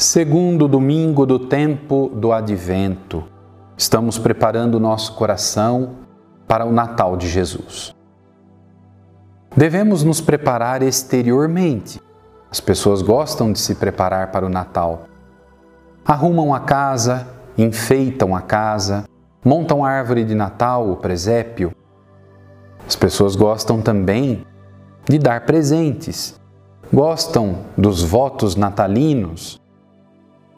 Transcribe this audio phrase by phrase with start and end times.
[0.00, 3.22] Segundo domingo do tempo do advento,
[3.76, 5.90] estamos preparando o nosso coração
[6.48, 7.94] para o Natal de Jesus.
[9.54, 12.00] Devemos nos preparar exteriormente.
[12.50, 15.04] As pessoas gostam de se preparar para o Natal.
[16.02, 19.04] Arrumam a casa, enfeitam a casa,
[19.44, 21.72] montam a árvore de Natal, o presépio.
[22.88, 24.46] As pessoas gostam também
[25.06, 26.40] de dar presentes,
[26.90, 29.60] gostam dos votos natalinos,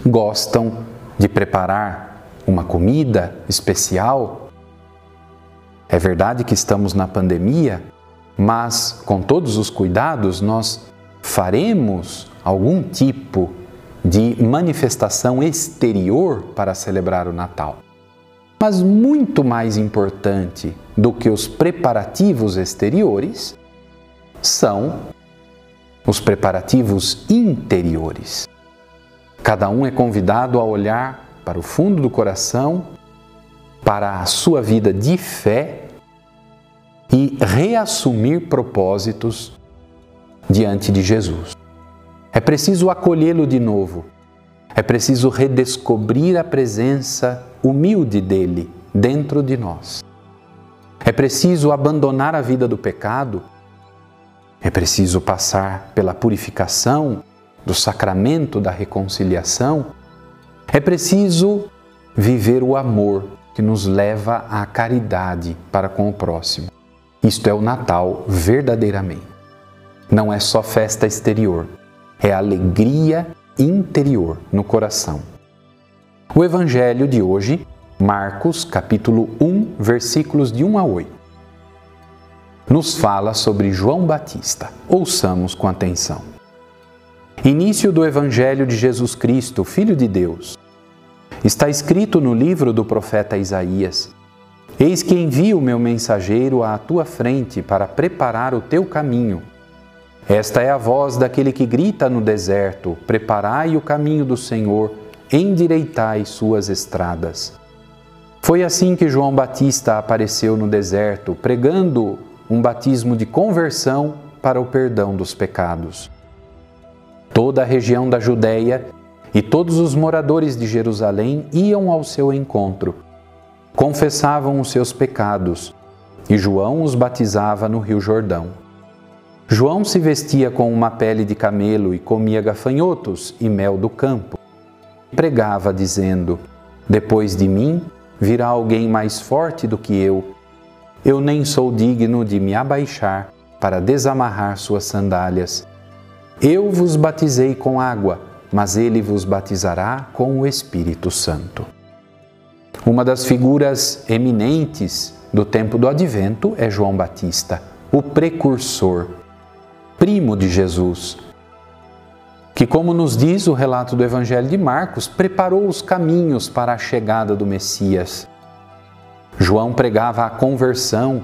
[0.05, 0.79] gostam
[1.19, 4.51] de preparar uma comida especial.
[5.88, 7.83] É verdade que estamos na pandemia,
[8.37, 10.80] mas com todos os cuidados nós
[11.20, 13.52] faremos algum tipo
[14.05, 17.79] de manifestação exterior para celebrar o Natal.
[18.59, 23.57] Mas muito mais importante do que os preparativos exteriores
[24.40, 25.01] são
[26.07, 28.49] os preparativos interiores.
[29.53, 32.87] Cada um é convidado a olhar para o fundo do coração,
[33.85, 35.89] para a sua vida de fé
[37.13, 39.53] e reassumir propósitos
[40.49, 41.55] diante de Jesus.
[42.33, 44.07] É preciso acolhê-lo de novo.
[44.75, 50.03] É preciso redescobrir a presença humilde dele dentro de nós.
[51.05, 53.43] É preciso abandonar a vida do pecado.
[54.63, 57.23] É preciso passar pela purificação
[57.65, 59.87] do sacramento da reconciliação,
[60.73, 61.65] é preciso
[62.16, 63.24] viver o amor
[63.55, 66.69] que nos leva à caridade para com o próximo.
[67.22, 69.22] Isto é o Natal verdadeiramente.
[70.10, 71.66] Não é só festa exterior,
[72.21, 73.28] é alegria
[73.59, 75.21] interior no coração.
[76.34, 77.66] O Evangelho de hoje,
[77.99, 81.11] Marcos, capítulo 1, versículos de 1 a 8,
[82.69, 84.71] nos fala sobre João Batista.
[84.89, 86.23] Ouçamos com atenção.
[87.45, 90.57] Início do Evangelho de Jesus Cristo, Filho de Deus.
[91.43, 94.15] Está escrito no livro do profeta Isaías:
[94.79, 99.43] Eis que envio o meu mensageiro à tua frente para preparar o teu caminho.
[100.29, 104.95] Esta é a voz daquele que grita no deserto: Preparai o caminho do Senhor,
[105.33, 107.59] endireitai suas estradas.
[108.41, 114.67] Foi assim que João Batista apareceu no deserto, pregando um batismo de conversão para o
[114.67, 116.09] perdão dos pecados
[117.32, 118.87] toda a região da Judéia
[119.34, 122.94] e todos os moradores de Jerusalém iam ao seu encontro.
[123.75, 125.75] Confessavam os seus pecados
[126.28, 128.48] e João os batizava no Rio Jordão.
[129.48, 134.38] João se vestia com uma pele de camelo e comia gafanhotos e mel do campo.
[135.14, 136.38] Pregava, dizendo:
[136.88, 137.82] Depois de mim
[138.20, 140.34] virá alguém mais forte do que eu.
[141.04, 145.66] Eu nem sou digno de me abaixar para desamarrar suas sandálias.
[146.45, 148.21] Eu vos batizei com água,
[148.53, 151.65] mas ele vos batizará com o Espírito Santo.
[152.85, 159.11] Uma das figuras eminentes do tempo do advento é João Batista, o precursor,
[159.97, 161.17] primo de Jesus,
[162.57, 166.79] que, como nos diz o relato do Evangelho de Marcos, preparou os caminhos para a
[166.79, 168.27] chegada do Messias.
[169.39, 171.23] João pregava a conversão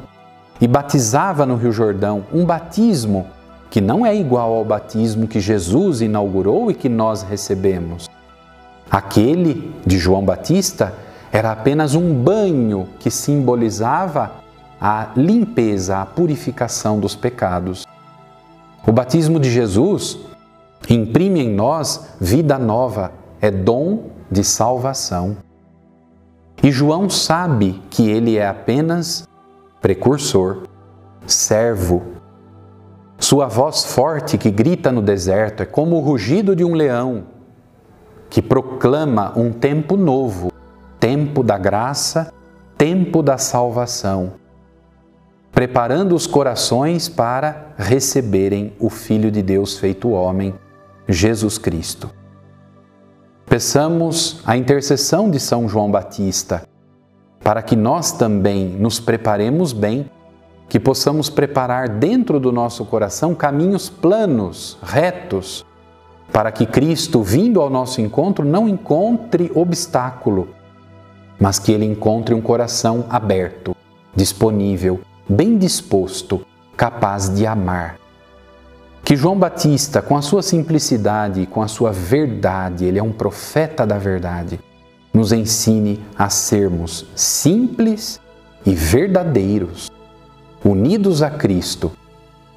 [0.60, 3.26] e batizava no Rio Jordão, um batismo
[3.70, 8.08] que não é igual ao batismo que Jesus inaugurou e que nós recebemos.
[8.90, 10.94] Aquele de João Batista
[11.30, 14.32] era apenas um banho que simbolizava
[14.80, 17.86] a limpeza, a purificação dos pecados.
[18.86, 20.18] O batismo de Jesus
[20.88, 25.36] imprime em nós vida nova, é dom de salvação.
[26.62, 29.28] E João sabe que ele é apenas
[29.80, 30.62] precursor,
[31.26, 32.17] servo
[33.18, 37.24] sua voz forte que grita no deserto é como o rugido de um leão
[38.30, 40.52] que proclama um tempo novo,
[41.00, 42.32] tempo da graça,
[42.76, 44.34] tempo da salvação,
[45.50, 50.54] preparando os corações para receberem o Filho de Deus feito homem,
[51.08, 52.10] Jesus Cristo.
[53.46, 56.62] Peçamos a intercessão de São João Batista
[57.40, 60.08] para que nós também nos preparemos bem
[60.68, 65.64] que possamos preparar dentro do nosso coração caminhos planos, retos,
[66.30, 70.48] para que Cristo, vindo ao nosso encontro, não encontre obstáculo,
[71.40, 73.74] mas que ele encontre um coração aberto,
[74.14, 76.44] disponível, bem disposto,
[76.76, 77.96] capaz de amar.
[79.02, 83.86] Que João Batista, com a sua simplicidade, com a sua verdade, ele é um profeta
[83.86, 84.60] da verdade,
[85.14, 88.20] nos ensine a sermos simples
[88.66, 89.87] e verdadeiros
[90.64, 91.92] unidos a Cristo,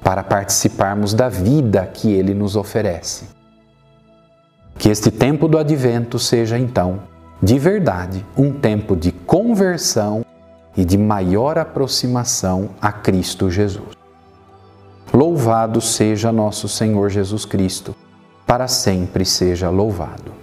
[0.02, 3.26] para participarmos da vida que Ele nos oferece.
[4.76, 7.00] Que este tempo do advento seja, então,
[7.42, 10.24] de verdade, um tempo de conversão
[10.76, 13.96] e de maior aproximação a Cristo Jesus.
[15.12, 17.94] Louvado seja nosso Senhor Jesus Cristo,
[18.46, 20.41] para sempre seja louvado.